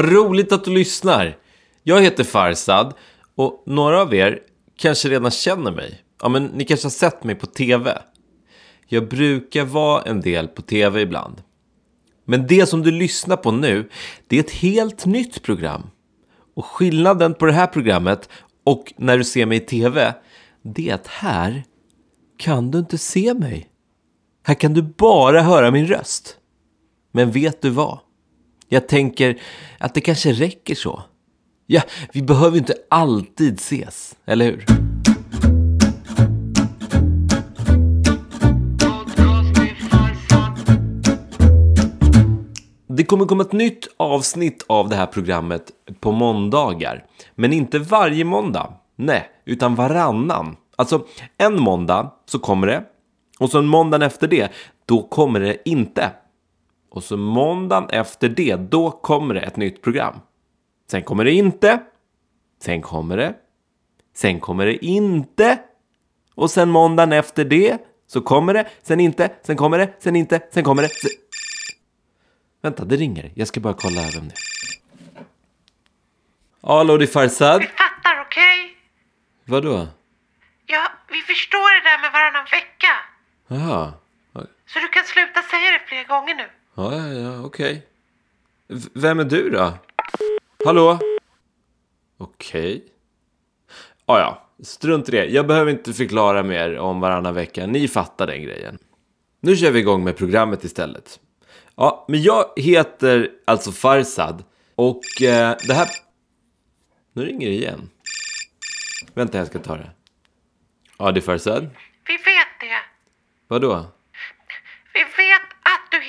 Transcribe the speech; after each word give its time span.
Vad 0.00 0.12
roligt 0.12 0.52
att 0.52 0.64
du 0.64 0.70
lyssnar. 0.70 1.36
Jag 1.82 2.02
heter 2.02 2.24
Farsad 2.24 2.94
och 3.34 3.62
några 3.66 4.02
av 4.02 4.14
er 4.14 4.38
kanske 4.78 5.08
redan 5.08 5.30
känner 5.30 5.72
mig. 5.72 6.02
Ja, 6.22 6.28
men 6.28 6.44
ni 6.44 6.64
kanske 6.64 6.86
har 6.86 6.90
sett 6.90 7.24
mig 7.24 7.34
på 7.34 7.46
TV. 7.46 7.98
Jag 8.86 9.08
brukar 9.08 9.64
vara 9.64 10.02
en 10.02 10.20
del 10.20 10.48
på 10.48 10.62
TV 10.62 11.00
ibland. 11.00 11.42
Men 12.24 12.46
det 12.46 12.66
som 12.66 12.82
du 12.82 12.90
lyssnar 12.90 13.36
på 13.36 13.50
nu, 13.52 13.88
det 14.26 14.36
är 14.36 14.40
ett 14.40 14.50
helt 14.50 15.06
nytt 15.06 15.42
program. 15.42 15.82
Och 16.56 16.66
skillnaden 16.66 17.34
på 17.34 17.46
det 17.46 17.52
här 17.52 17.66
programmet 17.66 18.28
och 18.64 18.92
när 18.96 19.18
du 19.18 19.24
ser 19.24 19.46
mig 19.46 19.58
i 19.58 19.60
TV, 19.60 20.14
det 20.62 20.90
är 20.90 20.94
att 20.94 21.06
här 21.06 21.64
kan 22.38 22.70
du 22.70 22.78
inte 22.78 22.98
se 22.98 23.34
mig. 23.34 23.68
Här 24.42 24.54
kan 24.54 24.74
du 24.74 24.82
bara 24.82 25.42
höra 25.42 25.70
min 25.70 25.86
röst. 25.86 26.36
Men 27.12 27.30
vet 27.30 27.62
du 27.62 27.70
vad? 27.70 27.98
Jag 28.72 28.88
tänker 28.88 29.40
att 29.78 29.94
det 29.94 30.00
kanske 30.00 30.32
räcker 30.32 30.74
så. 30.74 31.02
Ja, 31.66 31.82
vi 32.12 32.22
behöver 32.22 32.58
inte 32.58 32.74
alltid 32.90 33.54
ses, 33.54 34.16
eller 34.26 34.44
hur? 34.44 34.64
Det 42.88 43.04
kommer 43.04 43.26
komma 43.26 43.42
ett 43.42 43.52
nytt 43.52 43.88
avsnitt 43.96 44.64
av 44.68 44.88
det 44.88 44.96
här 44.96 45.06
programmet 45.06 45.70
på 46.00 46.12
måndagar. 46.12 47.04
Men 47.34 47.52
inte 47.52 47.78
varje 47.78 48.24
måndag. 48.24 48.72
Nej, 48.96 49.30
utan 49.44 49.74
varannan. 49.74 50.56
Alltså, 50.76 51.06
en 51.38 51.60
måndag 51.60 52.12
så 52.26 52.38
kommer 52.38 52.66
det. 52.66 52.84
Och 53.38 53.50
så 53.50 53.62
måndagen 53.62 54.02
efter 54.02 54.28
det, 54.28 54.52
då 54.86 55.02
kommer 55.02 55.40
det 55.40 55.56
inte. 55.64 56.10
Och 56.90 57.04
så 57.04 57.16
måndagen 57.16 57.90
efter 57.90 58.28
det, 58.28 58.56
då 58.56 58.90
kommer 58.90 59.34
det 59.34 59.40
ett 59.40 59.56
nytt 59.56 59.82
program. 59.82 60.20
Sen 60.90 61.02
kommer 61.02 61.24
det 61.24 61.32
inte. 61.32 61.82
Sen 62.62 62.82
kommer 62.82 63.16
det. 63.16 63.34
Sen 64.14 64.40
kommer 64.40 64.66
det 64.66 64.84
inte. 64.84 65.58
Och 66.34 66.50
sen 66.50 66.70
måndagen 66.70 67.12
efter 67.12 67.44
det 67.44 67.78
så 68.06 68.20
kommer 68.20 68.54
det, 68.54 68.68
sen 68.82 69.00
inte, 69.00 69.30
sen 69.42 69.56
kommer 69.56 69.78
det, 69.78 69.94
sen 69.98 70.16
inte, 70.16 70.40
sen 70.52 70.64
kommer 70.64 70.82
det. 70.82 70.88
Sen... 70.88 71.10
Vänta, 72.62 72.84
det 72.84 72.96
ringer. 72.96 73.32
Jag 73.34 73.48
ska 73.48 73.60
bara 73.60 73.74
kolla 73.74 74.00
vem 74.14 74.28
det 74.28 74.34
är. 74.34 74.50
Hallå, 76.68 76.96
det 76.96 77.04
är 77.04 77.06
Farsad. 77.06 77.60
Vi 77.60 77.66
fattar, 77.66 78.20
okej? 78.20 78.76
Vadå? 79.44 79.88
Ja, 80.66 80.88
vi 81.08 81.22
förstår 81.22 81.74
det 81.74 81.90
där 81.90 82.00
med 82.00 82.12
varannan 82.12 82.46
vecka. 82.50 82.92
Jaha. 83.48 83.92
Så 84.66 84.78
du 84.78 84.88
kan 84.88 85.04
sluta 85.04 85.42
säga 85.42 85.70
det 85.70 85.82
fler 85.86 86.04
gånger 86.04 86.34
nu. 86.34 86.48
Ja, 86.80 86.94
ja, 86.96 87.06
ja, 87.08 87.44
okej. 87.44 87.86
V- 88.68 88.88
Vem 88.94 89.20
är 89.20 89.24
du 89.24 89.50
då? 89.50 89.72
Hallå? 90.64 90.98
Okej. 92.18 92.84
Ja, 94.06 94.18
ja. 94.18 94.46
Strunt 94.64 95.08
i 95.08 95.12
det. 95.12 95.24
Jag 95.26 95.46
behöver 95.46 95.70
inte 95.70 95.92
förklara 95.92 96.42
mer 96.42 96.78
om 96.78 97.00
varannan 97.00 97.34
vecka. 97.34 97.66
Ni 97.66 97.88
fattar 97.88 98.26
den 98.26 98.42
grejen. 98.42 98.78
Nu 99.40 99.56
kör 99.56 99.70
vi 99.70 99.78
igång 99.78 100.04
med 100.04 100.16
programmet 100.16 100.64
istället. 100.64 101.20
Ja, 101.76 102.04
men 102.08 102.22
jag 102.22 102.44
heter 102.56 103.30
alltså 103.44 103.72
Farsad. 103.72 104.44
Och 104.74 105.22
eh, 105.22 105.56
det 105.66 105.74
här... 105.74 105.88
Nu 107.12 107.24
ringer 107.24 107.48
det 107.48 107.54
igen. 107.54 107.90
Vänta, 109.14 109.38
jag 109.38 109.46
ska 109.46 109.58
ta 109.58 109.76
det. 109.76 109.90
Ja, 110.98 111.12
det 111.12 111.20
är 111.20 111.22
Farsad. 111.22 111.70
Vi 112.06 112.12
vet 112.16 112.60
det. 112.60 112.78
Vadå? 113.48 113.86
Vi 114.94 115.00
vet 115.00 115.39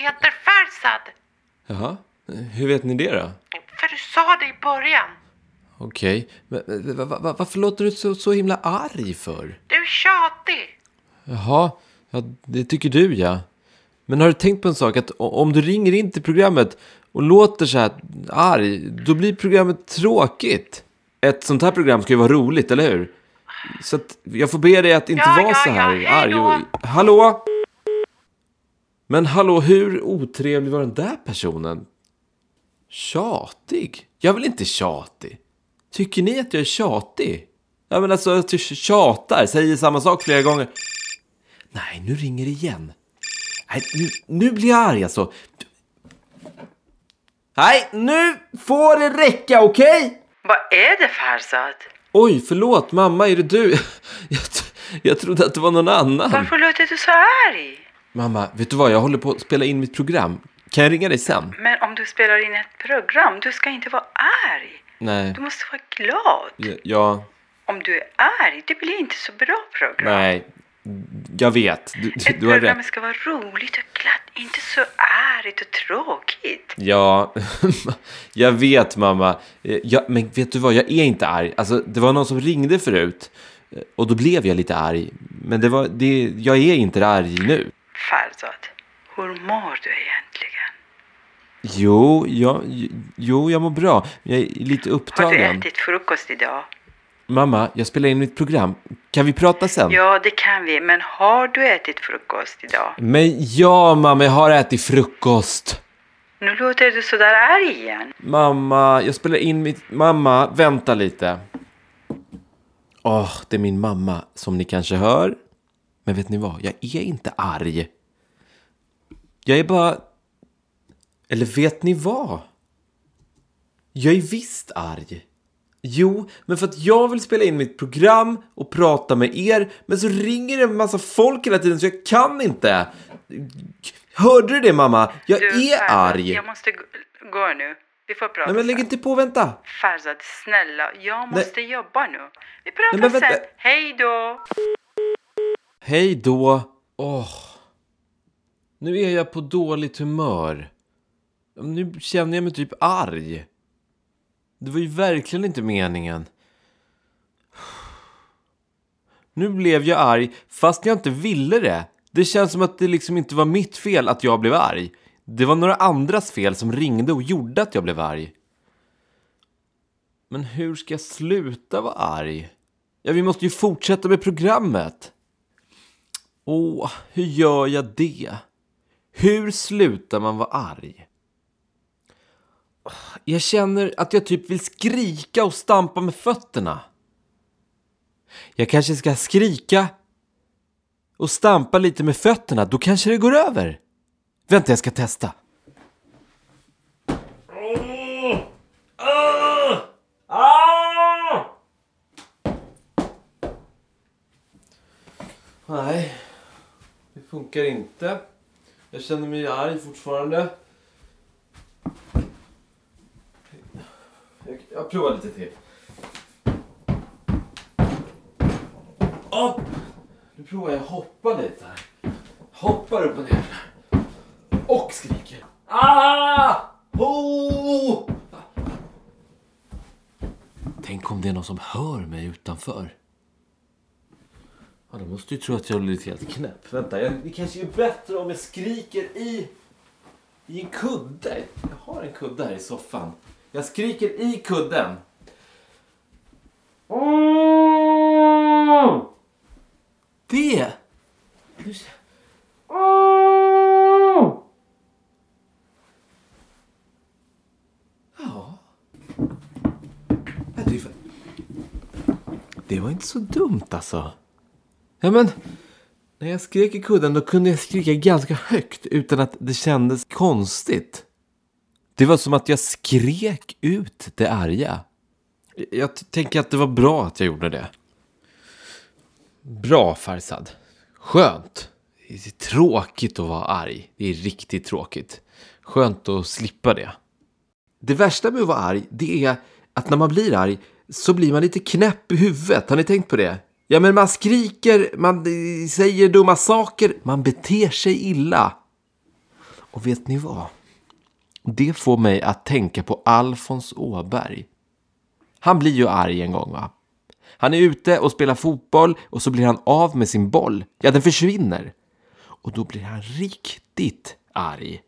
heter 0.01 0.33
Farsad. 0.45 1.01
Jaha, 1.67 1.97
hur 2.53 2.67
vet 2.67 2.83
ni 2.83 2.93
det 2.95 3.11
då? 3.11 3.31
För 3.79 3.87
du 3.87 3.97
sa 4.13 4.37
det 4.39 4.45
i 4.45 4.53
början. 4.61 5.09
Okej, 5.77 6.27
men 6.47 6.61
men 6.67 6.95
va- 6.97 7.05
va- 7.05 7.19
va- 7.19 7.35
varför 7.39 7.59
låter 7.59 7.85
du 7.85 7.91
så, 7.91 8.15
så 8.15 8.31
himla 8.31 8.55
arg 8.55 9.13
för? 9.13 9.59
Du 9.67 9.75
är 9.75 9.85
tjatig. 9.85 10.79
Jaha, 11.23 11.71
ja, 12.09 12.23
det 12.45 12.65
tycker 12.65 12.89
du 12.89 13.15
ja. 13.15 13.39
Men 14.05 14.21
har 14.21 14.27
du 14.27 14.33
tänkt 14.33 14.61
på 14.61 14.67
en 14.67 14.75
sak? 14.75 14.97
Att 14.97 15.11
om 15.17 15.53
du 15.53 15.61
ringer 15.61 15.91
in 15.93 16.11
till 16.11 16.23
programmet 16.23 16.77
och 17.11 17.21
låter 17.21 17.65
så 17.65 17.77
här 17.77 17.91
arg, 18.29 18.79
då 18.89 19.13
blir 19.15 19.35
programmet 19.35 19.87
tråkigt. 19.87 20.83
Ett 21.21 21.43
sånt 21.43 21.61
här 21.61 21.71
program 21.71 22.01
ska 22.01 22.13
ju 22.13 22.17
vara 22.19 22.31
roligt, 22.33 22.71
eller 22.71 22.91
hur? 22.91 23.11
Så 23.83 23.99
jag 24.23 24.51
får 24.51 24.59
be 24.59 24.81
dig 24.81 24.93
att 24.93 25.09
inte 25.09 25.23
Ja, 25.27 25.35
vara 25.37 25.47
ja, 25.49 25.53
så 25.55 25.69
ja, 25.69 25.73
här 25.73 25.89
hej 25.95 26.05
arg. 26.07 26.35
Och... 26.35 26.53
Hallå? 26.87 27.45
Men 29.11 29.25
hallå, 29.25 29.61
hur 29.61 30.01
otrevlig 30.01 30.71
var 30.71 30.79
den 30.79 30.93
där 30.93 31.15
personen? 31.25 31.85
Tjatig? 32.89 34.07
Jag 34.19 34.33
väl 34.33 34.45
inte 34.45 34.65
tjatig? 34.65 35.37
Tycker 35.93 36.21
ni 36.21 36.39
att 36.39 36.53
jag 36.53 36.61
är 36.61 36.65
tjatig? 36.65 37.47
Ja 37.89 37.99
men 37.99 38.11
alltså, 38.11 38.35
jag 38.35 38.59
tjatar, 38.59 39.45
säger 39.45 39.75
samma 39.75 40.01
sak 40.01 40.23
flera 40.23 40.41
gånger. 40.41 40.67
Nej, 41.69 42.03
nu 42.05 42.15
ringer 42.15 42.45
det 42.45 42.51
igen. 42.51 42.93
Nej, 43.69 43.81
nu, 43.93 44.09
nu 44.27 44.51
blir 44.51 44.69
jag 44.69 44.79
arg 44.79 45.03
alltså. 45.03 45.33
Nej, 47.57 47.89
nu 47.91 48.37
får 48.65 48.99
det 48.99 49.09
räcka, 49.09 49.61
okej? 49.61 50.21
Vad 50.43 50.57
är 50.71 51.01
det 51.01 51.07
Farsad? 51.07 51.75
Oj, 52.11 52.45
förlåt, 52.47 52.91
mamma, 52.91 53.27
är 53.27 53.35
det 53.35 53.43
du? 53.43 53.69
Jag, 54.29 54.41
jag 55.03 55.19
trodde 55.19 55.45
att 55.45 55.53
det 55.53 55.59
var 55.59 55.71
någon 55.71 55.87
annan. 55.87 56.31
Varför 56.31 56.57
låter 56.57 56.87
du 56.87 56.97
så 56.97 57.11
arg? 57.11 57.90
Mamma, 58.11 58.47
vet 58.53 58.69
du 58.69 58.75
vad? 58.75 58.91
Jag 58.91 58.99
håller 58.99 59.17
på 59.17 59.31
att 59.31 59.41
spela 59.41 59.65
in 59.65 59.79
mitt 59.79 59.95
program. 59.95 60.39
Kan 60.69 60.83
jag 60.83 60.93
ringa 60.93 61.09
dig 61.09 61.17
sen? 61.17 61.55
Men 61.59 61.81
om 61.81 61.95
du 61.95 62.05
spelar 62.05 62.45
in 62.45 62.53
ett 62.55 62.77
program, 62.87 63.39
du 63.41 63.51
ska 63.51 63.69
inte 63.69 63.89
vara 63.89 64.03
arg. 64.49 64.69
Nej. 64.97 65.33
Du 65.35 65.41
måste 65.41 65.63
vara 65.71 65.81
glad. 65.95 66.77
Ja, 66.83 67.23
Om 67.65 67.79
du 67.83 67.95
är 67.97 68.03
arg, 68.15 68.61
det 68.67 68.79
blir 68.79 68.99
inte 68.99 69.15
så 69.15 69.31
bra 69.31 69.55
program. 69.79 70.13
nej. 70.19 70.45
Jag 71.39 71.51
vet. 71.51 71.93
Du, 72.01 72.09
Ett 72.09 72.39
du 72.39 72.47
har 72.47 72.53
program 72.53 72.77
rätt. 72.77 72.85
ska 72.85 73.01
vara 73.01 73.13
roligt 73.25 73.77
och 73.77 73.99
glatt, 74.01 74.21
inte 74.45 74.59
så 74.59 74.81
argt 75.41 75.61
och 75.61 75.71
tråkigt. 75.71 76.73
Ja, 76.77 77.33
jag 78.33 78.51
vet 78.51 78.97
mamma. 78.97 79.29
Eh, 79.63 79.77
Ja, 79.83 80.05
men 80.07 80.29
vet 80.29 80.51
du 80.51 80.59
vad, 80.59 80.73
jag 80.73 80.83
är 80.91 81.03
inte 81.03 81.27
arg. 81.27 81.53
Alltså, 81.57 81.77
det 81.87 81.99
var 81.99 82.13
någon 82.13 82.25
som 82.25 82.39
ringde 82.41 82.79
förut. 82.79 83.31
eh, 83.71 83.81
Och 83.95 84.07
då 84.07 84.15
blev 84.15 84.45
jag 84.45 84.57
lite 84.57 84.75
arg. 84.75 85.09
Men 85.45 85.61
det 85.61 85.69
var, 85.69 85.87
det, 85.91 86.33
jag 86.37 86.57
är 86.57 86.73
inte 86.75 87.07
arg 87.07 87.35
nu. 87.47 87.71
Farzad, 88.09 88.61
hur 89.15 89.27
mår 89.27 89.79
du 89.83 89.89
egentligen? 89.89 90.71
Jo, 91.61 92.25
jag, 92.27 92.61
jo, 93.15 93.51
jag 93.51 93.61
mår 93.61 93.69
bra. 93.69 94.05
Jag 94.23 94.39
är 94.39 94.45
lite 94.45 94.89
Har 94.89 94.91
du 94.91 94.95
upptagen. 94.95 95.57
ätit 95.57 95.77
frukost 95.77 96.29
idag? 96.31 96.63
Mamma, 97.27 97.69
jag 97.73 97.87
spelar 97.87 98.09
in 98.09 98.19
mitt 98.19 98.37
program. 98.37 98.75
Kan 99.11 99.25
vi 99.25 99.33
prata 99.33 99.67
sen? 99.67 99.91
Ja, 99.91 100.19
det 100.23 100.29
kan 100.31 100.65
vi, 100.65 100.79
men 100.81 101.01
har 101.01 101.47
du 101.47 101.67
ätit 101.67 101.99
frukost 101.99 102.63
idag? 102.63 102.93
Men 102.97 103.35
ja, 103.39 103.95
mamma, 103.95 104.23
jag 104.23 104.31
har 104.31 104.51
ätit 104.51 104.81
frukost. 104.83 105.81
Nu 106.39 106.55
låter 106.55 106.91
du 106.91 107.01
sådär 107.01 107.33
arg 107.33 107.71
igen. 107.71 108.13
Mamma, 108.17 109.01
jag 109.05 109.15
spelar 109.15 109.37
in 109.37 109.61
mitt... 109.63 109.81
Mamma, 109.91 110.49
vänta 110.55 110.93
lite. 110.93 111.39
Åh, 113.03 113.31
det 113.49 113.55
är 113.55 113.59
min 113.59 113.79
mamma 113.79 114.25
som 114.35 114.57
ni 114.57 114.63
kanske 114.63 114.95
hör. 114.95 115.35
Men 116.03 116.15
vet 116.15 116.29
ni 116.29 116.37
vad? 116.37 116.61
Jag 116.61 116.73
är 116.81 117.01
inte 117.01 117.33
arg. 117.37 117.87
Jag 119.45 119.59
är 119.59 119.63
bara... 119.63 119.97
Eller 121.29 121.45
vet 121.45 121.83
ni 121.83 121.93
vad? 121.93 122.39
Jag 123.93 124.13
är 124.13 124.21
visst 124.21 124.71
arg. 124.75 125.25
Jo, 125.81 126.29
men 126.45 126.57
för 126.57 126.67
att 126.67 126.77
jag 126.77 127.07
vill 127.07 127.21
spela 127.21 127.43
in 127.43 127.57
mitt 127.57 127.77
program 127.77 128.43
och 128.55 128.71
prata 128.71 129.15
med 129.15 129.37
er, 129.37 129.69
men 129.85 129.97
så 129.97 130.07
ringer 130.07 130.57
det 130.57 130.63
en 130.63 130.75
massa 130.75 130.97
folk 130.99 131.47
hela 131.47 131.59
tiden 131.59 131.79
så 131.79 131.85
jag 131.85 132.05
kan 132.05 132.41
inte. 132.41 132.87
Hörde 134.13 134.53
du 134.53 134.59
det 134.59 134.73
mamma? 134.73 135.13
Jag 135.25 135.39
Du, 135.39 135.47
är 135.47 135.77
Farzad, 135.77 135.97
arg. 135.97 136.31
Jag 136.31 136.45
måste 136.45 136.71
gå, 137.31 137.53
nu. 137.57 137.75
Vi 138.07 138.15
får 138.15 138.27
prata 138.27 138.45
Nej 138.45 138.55
men 138.55 138.67
lägg 138.67 138.75
sen. 138.75 138.85
inte 138.85 138.97
på, 138.97 139.15
vänta. 139.15 139.53
Farzad, 139.81 140.17
snälla, 140.43 140.91
jag 140.99 141.29
måste 141.29 141.61
jobba 141.61 142.07
nu. 142.07 142.19
Vi 142.63 142.71
pratar 142.71 143.09
Nej, 143.09 143.31
sen. 143.31 143.39
Hej 143.57 143.95
då! 143.97 144.41
Hej 145.83 146.15
då. 146.15 146.61
Åh. 146.97 147.29
Nu 148.79 148.99
är 148.99 149.09
jag 149.09 149.31
på 149.31 149.41
dåligt 149.41 149.97
humör. 149.97 150.73
Nu 151.55 151.93
känner 151.99 152.37
jag 152.37 152.43
mig 152.43 152.53
typ 152.53 152.73
arg. 152.79 153.45
Det 154.59 154.71
var 154.71 154.79
ju 154.79 154.87
verkligen 154.87 155.45
inte 155.45 155.61
meningen. 155.61 156.25
Nu 159.33 159.49
blev 159.49 159.83
jag 159.83 159.99
arg 159.99 160.31
fast 160.47 160.85
jag 160.85 160.97
inte 160.97 161.09
ville 161.09 161.59
det. 161.59 161.85
Det 162.11 162.25
känns 162.25 162.51
som 162.51 162.61
att 162.61 162.77
det 162.77 162.87
liksom 162.87 163.17
inte 163.17 163.35
var 163.35 163.45
mitt 163.45 163.77
fel 163.77 164.07
att 164.07 164.23
jag 164.23 164.39
blev 164.39 164.53
arg. 164.53 164.91
Det 165.25 165.45
var 165.45 165.55
några 165.55 165.75
andras 165.75 166.31
fel 166.31 166.55
som 166.55 166.71
ringde 166.71 167.13
och 167.13 167.23
gjorde 167.23 167.61
att 167.61 167.75
jag 167.75 167.83
blev 167.83 167.99
arg. 167.99 168.33
Men 170.29 170.43
hur 170.43 170.75
ska 170.75 170.93
jag 170.93 171.01
sluta 171.01 171.81
vara 171.81 171.93
arg? 171.93 172.49
Ja, 173.01 173.13
vi 173.13 173.23
måste 173.23 173.45
ju 173.45 173.49
fortsätta 173.49 174.07
med 174.07 174.21
programmet. 174.21 175.11
Åh, 176.45 176.91
hur 177.13 177.23
gör 177.23 177.67
jag 177.67 177.85
det? 177.85 178.35
Hur 179.11 179.51
slutar 179.51 180.19
man 180.19 180.37
vara 180.37 180.49
arg? 180.49 181.07
Jag 183.25 183.41
känner 183.41 183.93
att 183.97 184.13
jag 184.13 184.25
typ 184.25 184.49
vill 184.49 184.59
skrika 184.59 185.45
och 185.45 185.53
stampa 185.53 186.01
med 186.01 186.15
fötterna. 186.15 186.79
Jag 188.55 188.69
kanske 188.69 188.95
ska 188.95 189.15
skrika 189.15 189.87
och 191.17 191.31
stampa 191.31 191.77
lite 191.77 192.03
med 192.03 192.17
fötterna, 192.17 192.65
då 192.65 192.77
kanske 192.77 193.09
det 193.09 193.17
går 193.17 193.35
över. 193.35 193.79
Vänta, 194.47 194.71
jag 194.71 194.79
ska 194.79 194.91
testa. 194.91 195.33
Nej, 205.65 206.20
funkar 207.31 207.63
inte. 207.63 208.19
Jag 208.89 209.01
känner 209.01 209.27
mig 209.27 209.47
arg 209.47 209.79
fortfarande. 209.79 210.49
Jag, 214.45 214.59
jag 214.71 214.89
provar 214.91 215.15
lite 215.15 215.31
till. 215.31 215.49
Upp! 219.31 219.61
Nu 220.35 220.43
provar 220.43 220.69
jag 220.69 220.79
att 220.79 220.87
hoppa 220.87 221.41
lite 221.41 221.65
här. 221.65 222.11
Hoppar 222.51 223.03
upp 223.03 223.17
och 223.17 223.23
ner. 223.23 223.45
Och 224.67 224.93
skriker. 224.93 225.45
Ah! 225.65 226.55
Oh! 226.91 228.09
Tänk 230.83 231.11
om 231.11 231.21
det 231.21 231.29
är 231.29 231.33
någon 231.33 231.43
som 231.43 231.59
hör 231.61 231.99
mig 231.99 232.25
utanför. 232.25 233.00
Ja, 234.91 234.97
de 234.97 235.09
måste 235.09 235.33
ju 235.35 235.41
tro 235.41 235.55
att 235.55 235.69
jag 235.69 235.77
har 235.77 235.81
blivit 235.81 236.05
helt 236.05 236.29
knäpp. 236.29 236.73
Vänta, 236.73 237.01
jag, 237.01 237.13
det 237.23 237.29
kanske 237.29 237.61
är 237.61 237.65
bättre 237.65 238.17
om 238.17 238.29
jag 238.29 238.39
skriker 238.39 239.03
i, 239.17 239.49
i 240.47 240.61
en 240.61 240.69
kudde. 240.69 241.43
Jag 241.61 241.93
har 241.93 242.03
en 242.03 242.13
kudde 242.13 242.43
här 242.43 242.51
i 242.51 242.59
soffan. 242.59 243.11
Jag 243.51 243.65
skriker 243.65 244.21
i 244.21 244.41
kudden. 244.45 244.95
Det! 250.27 250.73
Ja. 258.17 258.57
Det 262.67 262.79
var 262.79 262.89
inte 262.89 263.05
så 263.07 263.19
dumt 263.19 263.61
alltså. 263.69 264.11
Ja, 265.03 265.11
men 265.11 265.29
när 266.19 266.29
jag 266.29 266.41
skrek 266.41 266.75
i 266.75 266.81
kudden 266.81 267.13
då 267.13 267.21
kunde 267.21 267.49
jag 267.49 267.59
skrika 267.59 267.93
ganska 267.93 268.33
högt 268.33 268.85
utan 268.85 269.19
att 269.19 269.35
det 269.39 269.53
kändes 269.53 270.05
konstigt. 270.05 271.05
Det 271.95 272.05
var 272.05 272.17
som 272.17 272.33
att 272.33 272.49
jag 272.49 272.59
skrek 272.59 273.57
ut 273.61 274.09
det 274.15 274.27
arga. 274.27 274.79
Jag 275.71 275.89
tänker 275.95 276.39
att 276.39 276.49
det 276.49 276.57
var 276.57 276.67
bra 276.67 277.05
att 277.05 277.19
jag 277.19 277.27
gjorde 277.27 277.49
det. 277.49 277.67
Bra 279.41 279.95
Farsad. 279.95 280.49
Skönt. 280.99 281.69
Det 282.07 282.13
är 282.27 282.31
tråkigt 282.31 283.19
att 283.19 283.27
vara 283.27 283.45
arg. 283.45 283.91
Det 283.97 284.09
är 284.09 284.13
riktigt 284.13 284.65
tråkigt. 284.65 285.21
Skönt 285.61 286.09
att 286.09 286.27
slippa 286.27 286.73
det. 286.73 286.91
Det 287.79 287.93
värsta 287.93 288.31
med 288.31 288.41
att 288.41 288.47
vara 288.47 288.57
arg, 288.57 288.83
det 288.89 289.25
är 289.25 289.35
att 289.73 289.89
när 289.89 289.97
man 289.97 290.09
blir 290.09 290.33
arg 290.33 290.59
så 290.89 291.13
blir 291.13 291.31
man 291.31 291.41
lite 291.41 291.59
knäpp 291.59 292.11
i 292.11 292.15
huvudet. 292.15 292.69
Har 292.69 292.77
ni 292.77 292.83
tänkt 292.83 293.09
på 293.09 293.15
det? 293.15 293.39
Ja, 293.71 293.79
men 293.79 293.95
man 293.95 294.07
skriker, 294.07 294.89
man 294.97 295.25
säger 295.69 296.09
dumma 296.09 296.35
saker, 296.35 296.93
man 297.03 297.23
beter 297.23 297.69
sig 297.69 298.09
illa. 298.09 298.53
Och 299.55 299.87
vet 299.87 300.07
ni 300.07 300.17
vad? 300.17 300.45
Det 301.43 301.73
får 301.73 301.97
mig 301.97 302.21
att 302.21 302.45
tänka 302.45 302.83
på 302.83 303.01
Alfons 303.05 303.73
Åberg. 303.77 304.45
Han 305.39 305.59
blir 305.59 305.71
ju 305.71 305.87
arg 305.87 306.21
en 306.21 306.31
gång, 306.31 306.51
va? 306.51 306.71
Han 307.37 307.53
är 307.53 307.61
ute 307.61 307.99
och 307.99 308.11
spelar 308.11 308.35
fotboll 308.35 308.97
och 309.09 309.21
så 309.21 309.31
blir 309.31 309.45
han 309.45 309.59
av 309.63 309.97
med 309.97 310.09
sin 310.09 310.29
boll. 310.29 310.65
Ja, 310.81 310.91
den 310.91 311.01
försvinner. 311.01 311.73
Och 312.19 312.51
då 312.51 312.63
blir 312.63 312.81
han 312.81 313.01
riktigt 313.01 314.15
arg. 314.33 314.81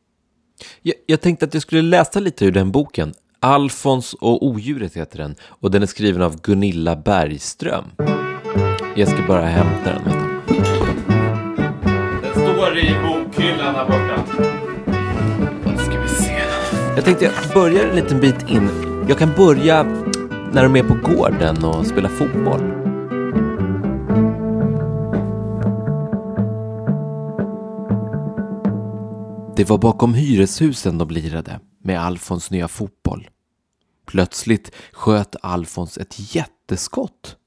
Jag, 0.81 0.95
jag 1.06 1.21
tänkte 1.21 1.45
att 1.45 1.53
jag 1.53 1.63
skulle 1.63 1.81
läsa 1.81 2.19
lite 2.19 2.45
ur 2.45 2.51
den 2.51 2.71
boken. 2.71 3.13
Alfons 3.39 4.13
och 4.13 4.45
odjuret 4.45 4.95
heter 4.95 5.18
den 5.18 5.35
och 5.41 5.71
den 5.71 5.83
är 5.83 5.88
skriven 5.88 6.21
av 6.21 6.41
Gunilla 6.41 6.95
Bergström. 6.95 7.85
Jag 8.95 9.07
ska 9.07 9.28
bara 9.28 9.45
hämta 9.45 9.94
den. 9.94 10.04
Den 12.22 12.31
står 12.31 12.78
i 12.78 12.95
bokhyllan 13.04 13.75
här 13.75 13.86
borta. 13.86 14.24
Då 15.63 15.78
ska 15.78 16.01
vi 16.01 16.07
se. 16.07 16.42
Jag 16.95 17.06
tänkte 17.06 17.25
jag 17.25 17.34
börjar 17.54 17.88
en 17.88 17.95
liten 17.95 18.19
bit 18.19 18.50
in. 18.50 18.69
Jag 19.10 19.18
kan 19.18 19.31
börja 19.38 19.84
när 20.51 20.63
de 20.63 20.75
är 20.75 20.84
på 20.84 20.94
gården 20.94 21.66
och 21.66 21.88
spelar 21.88 22.10
fotboll. 22.10 22.62
Det 29.56 29.69
var 29.69 29.78
bakom 29.78 30.13
hyreshusen 30.13 30.98
de 30.98 31.10
lirade 31.10 31.60
med 31.84 32.01
Alfons 32.01 32.51
nya 32.51 32.68
fotboll. 32.68 33.30
Plötsligt 34.07 34.72
sköt 34.92 35.36
Alfons 35.42 35.98
ett 35.98 36.36
jätteskott. 36.36 37.38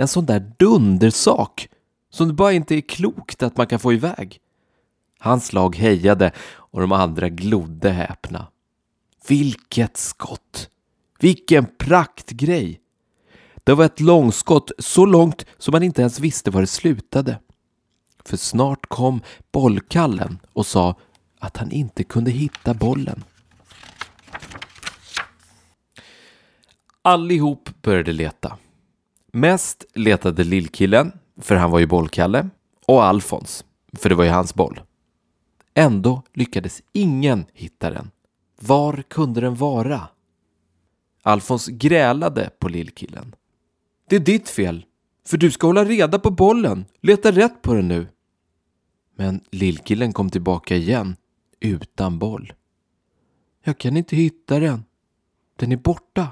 En 0.00 0.08
sån 0.08 0.26
där 0.26 0.52
dundersak 0.58 1.68
som 2.10 2.28
det 2.28 2.34
bara 2.34 2.52
inte 2.52 2.74
är 2.74 2.80
klokt 2.80 3.42
att 3.42 3.56
man 3.56 3.66
kan 3.66 3.78
få 3.78 3.92
iväg. 3.92 4.40
Hans 5.18 5.52
lag 5.52 5.76
hejade 5.76 6.32
och 6.52 6.80
de 6.80 6.92
andra 6.92 7.28
glodde 7.28 7.90
häpna. 7.90 8.46
Vilket 9.28 9.96
skott! 9.96 10.70
Vilken 11.18 11.66
praktgrej! 11.78 12.80
Det 13.64 13.74
var 13.74 13.84
ett 13.84 14.00
långskott 14.00 14.70
så 14.78 15.06
långt 15.06 15.46
som 15.58 15.72
man 15.72 15.82
inte 15.82 16.00
ens 16.00 16.20
visste 16.20 16.50
var 16.50 16.60
det 16.60 16.66
slutade. 16.66 17.38
För 18.24 18.36
snart 18.36 18.86
kom 18.86 19.20
bollkallen 19.52 20.38
och 20.52 20.66
sa 20.66 20.94
att 21.38 21.56
han 21.56 21.70
inte 21.70 22.04
kunde 22.04 22.30
hitta 22.30 22.74
bollen. 22.74 23.24
Allihop 27.02 27.82
började 27.82 28.12
leta. 28.12 28.58
Mest 29.32 29.84
letade 29.94 30.44
lillkillen, 30.44 31.12
för 31.36 31.56
han 31.56 31.70
var 31.70 31.78
ju 31.78 31.86
bollkalle, 31.86 32.48
och 32.86 33.04
Alfons, 33.04 33.64
för 33.92 34.08
det 34.08 34.14
var 34.14 34.24
ju 34.24 34.30
hans 34.30 34.54
boll. 34.54 34.80
Ändå 35.74 36.22
lyckades 36.34 36.82
ingen 36.92 37.44
hitta 37.52 37.90
den. 37.90 38.10
Var 38.60 39.02
kunde 39.08 39.40
den 39.40 39.54
vara? 39.54 40.08
Alfons 41.22 41.66
grälade 41.66 42.50
på 42.58 42.68
lillkillen. 42.68 43.34
Det 44.08 44.16
är 44.16 44.20
ditt 44.20 44.48
fel, 44.48 44.84
för 45.26 45.36
du 45.36 45.50
ska 45.50 45.66
hålla 45.66 45.84
reda 45.84 46.18
på 46.18 46.30
bollen. 46.30 46.84
Leta 47.00 47.32
rätt 47.32 47.62
på 47.62 47.74
den 47.74 47.88
nu. 47.88 48.06
Men 49.16 49.40
lillkillen 49.50 50.12
kom 50.12 50.30
tillbaka 50.30 50.76
igen, 50.76 51.16
utan 51.60 52.18
boll. 52.18 52.52
Jag 53.64 53.78
kan 53.78 53.96
inte 53.96 54.16
hitta 54.16 54.60
den. 54.60 54.84
Den 55.56 55.72
är 55.72 55.76
borta. 55.76 56.28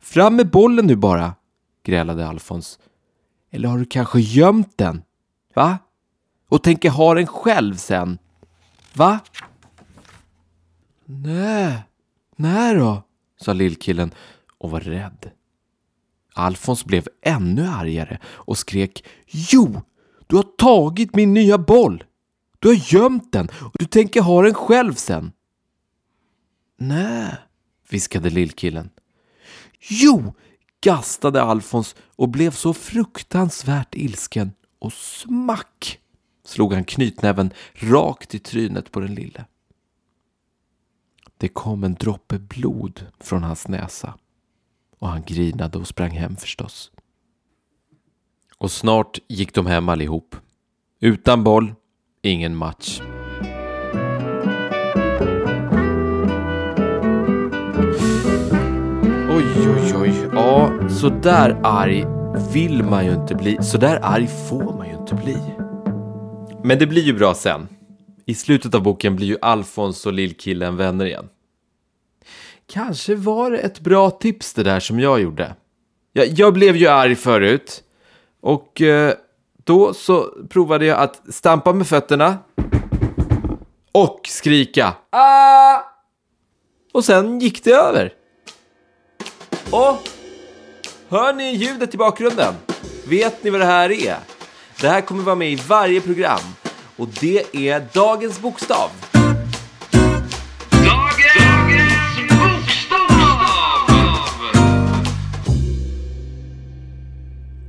Fram 0.00 0.36
med 0.36 0.50
bollen 0.50 0.86
nu 0.86 0.96
bara, 0.96 1.34
grälade 1.86 2.28
Alfons. 2.28 2.78
Eller 3.50 3.68
har 3.68 3.78
du 3.78 3.84
kanske 3.84 4.20
gömt 4.20 4.78
den? 4.78 5.02
Va? 5.54 5.78
Och 6.48 6.62
tänker 6.62 6.90
ha 6.90 7.14
den 7.14 7.26
själv 7.26 7.76
sen? 7.76 8.18
Va? 8.94 9.20
Nej, 11.04 11.82
nej 12.36 12.74
då, 12.74 13.02
sa 13.40 13.52
lillkillen 13.52 14.10
och 14.58 14.70
var 14.70 14.80
rädd. 14.80 15.30
Alfons 16.34 16.84
blev 16.84 17.08
ännu 17.22 17.66
argare 17.66 18.18
och 18.26 18.58
skrek 18.58 19.04
Jo, 19.26 19.82
du 20.26 20.36
har 20.36 20.42
tagit 20.42 21.14
min 21.14 21.34
nya 21.34 21.58
boll! 21.58 22.04
Du 22.58 22.68
har 22.68 22.94
gömt 22.94 23.32
den 23.32 23.48
och 23.48 23.72
du 23.78 23.84
tänker 23.84 24.20
ha 24.20 24.42
den 24.42 24.54
själv 24.54 24.94
sen. 24.94 25.32
Nej, 26.78 27.34
viskade 27.88 28.30
lillkillen. 28.30 28.90
Jo, 29.88 30.34
gastade 30.86 31.42
Alfons 31.42 31.96
och 32.16 32.28
blev 32.28 32.50
så 32.50 32.74
fruktansvärt 32.74 33.94
ilsken 33.94 34.52
och 34.78 34.92
smack 34.92 36.00
slog 36.44 36.72
han 36.72 36.84
knytnäven 36.84 37.50
rakt 37.74 38.34
i 38.34 38.38
trynet 38.38 38.92
på 38.92 39.00
den 39.00 39.14
lille. 39.14 39.44
Det 41.36 41.48
kom 41.48 41.84
en 41.84 41.94
droppe 41.94 42.38
blod 42.38 43.06
från 43.20 43.42
hans 43.42 43.68
näsa 43.68 44.14
och 44.98 45.08
han 45.08 45.22
grinade 45.22 45.78
och 45.78 45.88
sprang 45.88 46.10
hem 46.10 46.36
förstås. 46.36 46.92
Och 48.58 48.70
snart 48.70 49.18
gick 49.28 49.54
de 49.54 49.66
hem 49.66 49.88
allihop. 49.88 50.36
Utan 51.00 51.44
boll, 51.44 51.74
ingen 52.22 52.56
match. 52.56 53.00
Oj, 59.68 59.94
Oj. 60.00 60.14
Ja, 60.32 60.72
så 60.88 61.08
där 61.08 61.60
arg 61.62 62.04
vill 62.52 62.82
man 62.82 63.04
ju 63.06 63.14
inte 63.14 63.34
bli. 63.34 63.58
Så 63.62 63.78
där 63.78 64.00
arg 64.02 64.26
får 64.48 64.76
man 64.76 64.88
ju 64.88 64.94
inte 64.94 65.14
bli. 65.14 65.38
Men 66.64 66.78
det 66.78 66.86
blir 66.86 67.02
ju 67.02 67.12
bra 67.12 67.34
sen. 67.34 67.68
I 68.26 68.34
slutet 68.34 68.74
av 68.74 68.82
boken 68.82 69.16
blir 69.16 69.26
ju 69.26 69.36
Alfons 69.42 70.06
och 70.06 70.12
lillkillen 70.12 70.76
vänner 70.76 71.04
igen. 71.04 71.28
Kanske 72.66 73.14
var 73.14 73.50
det 73.50 73.58
ett 73.58 73.80
bra 73.80 74.10
tips 74.10 74.54
det 74.54 74.62
där 74.62 74.80
som 74.80 75.00
jag 75.00 75.20
gjorde. 75.20 75.54
Jag, 76.12 76.26
jag 76.26 76.54
blev 76.54 76.76
ju 76.76 76.86
arg 76.86 77.14
förut. 77.14 77.82
Och 78.40 78.82
eh, 78.82 79.14
då 79.64 79.94
så 79.94 80.30
provade 80.48 80.86
jag 80.86 80.98
att 80.98 81.34
stampa 81.34 81.72
med 81.72 81.86
fötterna. 81.86 82.38
Och 83.92 84.20
skrika. 84.28 84.94
Ah! 85.10 85.80
Och 86.92 87.04
sen 87.04 87.40
gick 87.40 87.64
det 87.64 87.72
över. 87.72 88.12
Och 89.70 90.08
hör 91.08 91.32
ni 91.32 91.56
ljudet 91.56 91.94
i 91.94 91.96
bakgrunden? 91.96 92.54
Vet 93.08 93.44
ni 93.44 93.50
vad 93.50 93.60
det 93.60 93.64
här 93.64 93.90
är? 93.90 94.16
Det 94.80 94.88
här 94.88 95.00
kommer 95.00 95.22
vara 95.22 95.34
med 95.34 95.52
i 95.52 95.56
varje 95.68 96.00
program. 96.00 96.40
Och 96.96 97.08
det 97.08 97.56
är 97.68 97.86
dagens 97.92 98.40
bokstav. 98.40 98.90
Dagens 100.70 102.28
bokstav! 102.28 103.46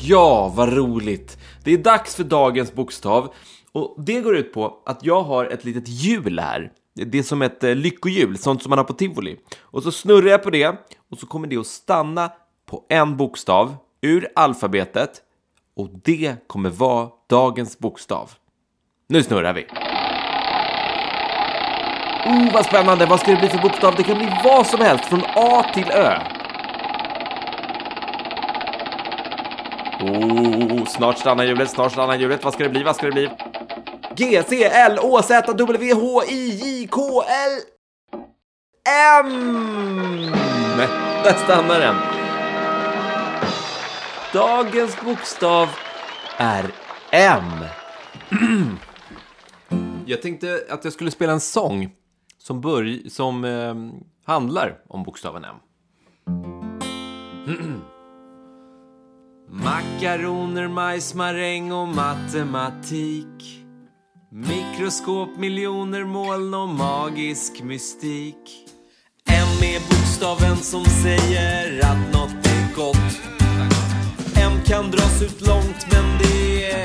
Ja, 0.01 0.53
vad 0.55 0.73
roligt! 0.73 1.37
Det 1.63 1.73
är 1.73 1.77
dags 1.77 2.15
för 2.15 2.23
dagens 2.23 2.73
bokstav. 2.73 3.33
Och 3.71 3.95
det 3.97 4.21
går 4.21 4.37
ut 4.37 4.53
på 4.53 4.81
att 4.85 4.99
jag 5.03 5.23
har 5.23 5.45
ett 5.45 5.65
litet 5.65 5.87
hjul 5.87 6.39
här. 6.39 6.71
Det 6.93 7.19
är 7.19 7.23
som 7.23 7.41
ett 7.41 7.63
eh, 7.63 7.75
lyckohjul, 7.75 8.37
sånt 8.37 8.63
som 8.63 8.69
man 8.69 8.77
har 8.77 8.83
på 8.83 8.93
tivoli. 8.93 9.37
Och 9.61 9.83
så 9.83 9.91
snurrar 9.91 10.27
jag 10.27 10.43
på 10.43 10.49
det 10.49 10.75
och 11.11 11.17
så 11.17 11.27
kommer 11.27 11.47
det 11.47 11.57
att 11.57 11.67
stanna 11.67 12.31
på 12.65 12.83
en 12.89 13.17
bokstav 13.17 13.75
ur 14.01 14.27
alfabetet. 14.35 15.21
Och 15.75 15.89
det 16.03 16.47
kommer 16.47 16.69
vara 16.69 17.09
dagens 17.29 17.79
bokstav. 17.79 18.31
Nu 19.07 19.23
snurrar 19.23 19.53
vi. 19.53 19.67
Oh, 22.25 22.53
vad 22.53 22.65
spännande! 22.65 23.05
Vad 23.05 23.19
ska 23.19 23.31
det 23.31 23.37
bli 23.37 23.49
för 23.49 23.57
bokstav? 23.57 23.95
Det 23.95 24.03
kan 24.03 24.17
bli 24.17 24.27
vad 24.43 24.67
som 24.67 24.81
helst, 24.81 25.05
från 25.05 25.21
A 25.35 25.65
till 25.73 25.91
Ö. 25.91 26.19
Oh, 30.01 30.85
snart 30.85 31.17
stannar 31.17 31.43
hjulet, 31.43 31.69
snart 31.69 31.91
stannar 31.91 32.15
hjulet. 32.15 32.43
Vad 32.43 32.53
ska 32.53 32.63
det 32.63 32.69
bli? 32.69 32.83
Vad 32.83 32.95
ska 32.95 33.05
det 33.05 33.11
bli? 33.11 33.29
G, 34.15 34.43
C, 34.47 34.63
L, 34.63 34.99
Å, 35.01 35.21
Z, 35.21 35.53
W, 35.53 35.93
H, 35.93 36.23
I, 36.23 36.49
J, 36.49 36.87
K, 36.87 37.01
L, 37.21 37.76
M. 38.89 40.31
Där 41.23 41.33
stannar 41.33 41.79
den. 41.79 41.95
Dagens 44.33 45.01
bokstav 45.01 45.69
är 46.37 46.71
M. 47.11 47.43
Jag 50.05 50.21
tänkte 50.21 50.65
att 50.69 50.83
jag 50.83 50.93
skulle 50.93 51.11
spela 51.11 51.33
en 51.33 51.39
sång 51.39 51.89
som, 52.37 52.61
börj 52.61 53.09
som 53.09 53.45
eh, 53.45 53.75
handlar 54.25 54.77
om 54.87 55.03
bokstaven 55.03 55.45
M. 55.45 55.55
Makaroner, 59.49 60.67
majs, 60.67 61.13
maräng 61.13 61.71
och 61.71 61.87
matematik 61.87 63.63
Mikroskop, 64.31 65.37
miljoner 65.37 66.03
moln 66.03 66.53
och 66.53 66.69
magisk 66.69 67.61
mystik 67.63 68.67
M 69.67 69.73
är 69.75 69.79
bokstaven 69.79 70.57
som 70.57 70.85
säger 70.85 71.85
att 71.85 72.13
något 72.13 72.47
är 72.47 72.75
gott. 72.75 73.19
M 74.35 74.51
kan 74.65 74.91
dras 74.91 75.21
ut 75.21 75.41
långt 75.47 75.87
men 75.91 76.17
det 76.19 76.71
är 76.71 76.76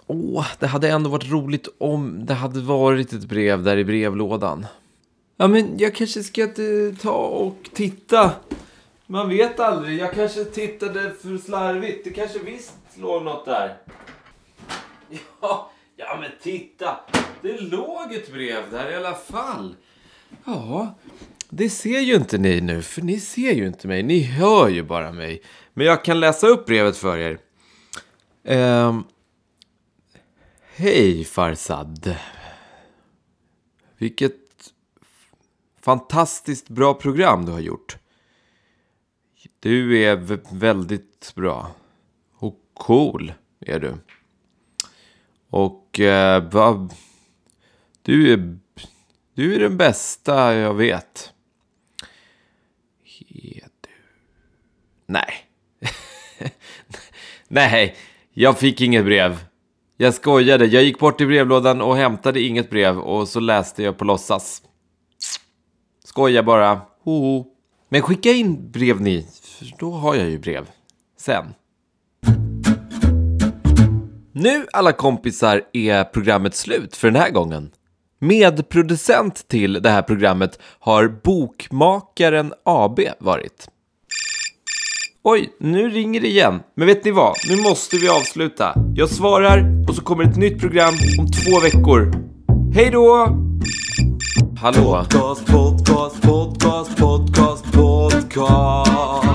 Åh, 0.07 0.47
det 0.59 0.67
hade 0.67 0.89
ändå 0.89 1.11
varit 1.11 1.31
roligt 1.31 1.69
om 1.79 2.27
det 2.27 2.35
hade 2.35 2.61
varit 2.61 3.13
ett 3.13 3.25
brev 3.25 3.63
där 3.63 3.77
i 3.77 3.85
brevlådan. 3.85 4.67
Ja, 5.37 5.49
men 5.49 5.79
jag 5.79 5.95
kanske 5.95 6.23
ska 6.23 6.43
eh, 6.43 6.97
ta 7.01 7.17
och 7.17 7.71
titta. 7.75 8.33
Man 9.07 9.29
vet 9.29 9.61
aldrig. 9.61 9.99
Jag 9.99 10.13
kanske 10.13 10.45
tittade 10.45 11.15
för 11.23 11.39
slarvigt. 11.39 12.05
Det 12.05 12.11
kanske 12.11 12.39
visst 12.39 12.75
låg 12.95 13.23
något 13.23 13.45
där. 13.45 13.77
Ja, 15.41 15.71
ja 16.01 16.17
men 16.21 16.31
titta. 16.43 17.01
Det 17.43 17.61
låg 17.61 18.13
ett 18.13 18.33
brev 18.33 18.71
där 18.71 18.91
i 18.91 18.95
alla 18.95 19.15
fall. 19.15 19.77
Ja, 20.45 20.99
det 21.49 21.71
ser 21.71 22.01
ju 22.01 22.15
inte 22.15 22.39
ni 22.39 22.61
nu, 22.61 22.83
för 22.83 23.03
ni 23.03 23.21
ser 23.21 23.53
ju 23.53 23.67
inte 23.67 23.89
mig. 23.89 24.03
Ni 24.03 24.23
hör 24.23 24.69
ju 24.69 24.83
bara 24.83 25.13
mig. 25.13 25.43
Men 25.75 25.87
jag 25.87 26.05
kan 26.05 26.21
läsa 26.21 26.47
upp 26.47 26.67
brevet 26.67 26.97
för 26.97 27.19
er. 27.19 27.39
Ehm. 28.45 29.05
Hej 30.75 31.25
Farsad. 31.25 32.17
Vilket 33.99 34.73
fantastiskt 35.81 36.69
bra 36.69 36.95
program 36.95 37.47
du 37.47 37.53
har 37.53 37.61
gjort. 37.61 37.97
Du 39.61 40.03
är 40.03 40.17
väldigt 40.55 41.33
bra. 41.35 41.71
Och 42.35 42.61
cool 42.75 43.33
är 43.61 43.79
du. 43.79 43.97
Och 45.51 46.01
eh, 46.01 46.51
va, 46.51 46.89
du 48.03 48.33
är 48.33 48.59
du 49.35 49.55
är 49.55 49.59
den 49.59 49.77
bästa 49.77 50.55
jag 50.55 50.75
vet. 50.75 51.33
Är 53.29 53.69
du? 53.81 53.91
Nej. 55.07 55.33
Nej, 57.49 57.97
jag 58.33 58.59
fick 58.59 58.81
inget 58.81 59.05
brev. 59.05 59.45
Jag 59.97 60.15
skojade. 60.15 60.67
Jag 60.67 60.83
gick 60.83 60.99
bort 60.99 61.19
till 61.19 61.27
brevlådan 61.27 61.81
och 61.81 61.97
hämtade 61.97 62.41
inget 62.41 62.71
brev 62.71 62.99
och 62.99 63.29
så 63.29 63.41
läste 63.41 63.83
jag 63.83 63.99
på 63.99 64.05
låtsas. 64.05 64.63
Skoja 66.05 66.43
bara. 66.43 66.81
Hoho. 67.03 67.47
Men 67.89 68.03
skicka 68.03 68.31
in 68.31 68.71
brev 68.71 69.01
ni, 69.01 69.27
för 69.43 69.75
då 69.79 69.91
har 69.91 70.15
jag 70.15 70.31
ju 70.31 70.39
brev. 70.39 70.71
Sen. 71.17 71.55
Nu 74.43 74.67
alla 74.73 74.93
kompisar 74.93 75.63
är 75.73 76.05
programmet 76.05 76.55
slut 76.55 76.97
för 76.97 77.11
den 77.11 77.21
här 77.21 77.31
gången. 77.31 77.71
Medproducent 78.21 79.49
till 79.49 79.73
det 79.73 79.91
här 79.91 80.03
programmet 80.03 80.59
har 80.79 81.09
Bokmakaren 81.09 82.53
AB 82.65 83.01
varit. 83.19 83.69
Oj, 85.23 85.53
nu 85.61 85.89
ringer 85.89 86.21
det 86.21 86.29
igen. 86.29 86.61
Men 86.77 86.87
vet 86.87 87.05
ni 87.05 87.11
vad? 87.11 87.35
Nu 87.49 87.63
måste 87.63 87.97
vi 87.97 88.09
avsluta. 88.09 88.75
Jag 88.95 89.09
svarar 89.09 89.89
och 89.89 89.95
så 89.95 90.03
kommer 90.03 90.25
ett 90.25 90.37
nytt 90.37 90.61
program 90.61 90.95
om 91.19 91.27
två 91.27 91.61
veckor. 91.61 92.13
Hej 92.75 92.91
då! 92.91 93.29
Hallå? 94.61 95.07
Podcast, 95.11 95.47
podcast, 95.47 96.23
podcast, 96.23 96.97
podcast, 96.97 97.73
podcast. 97.73 99.30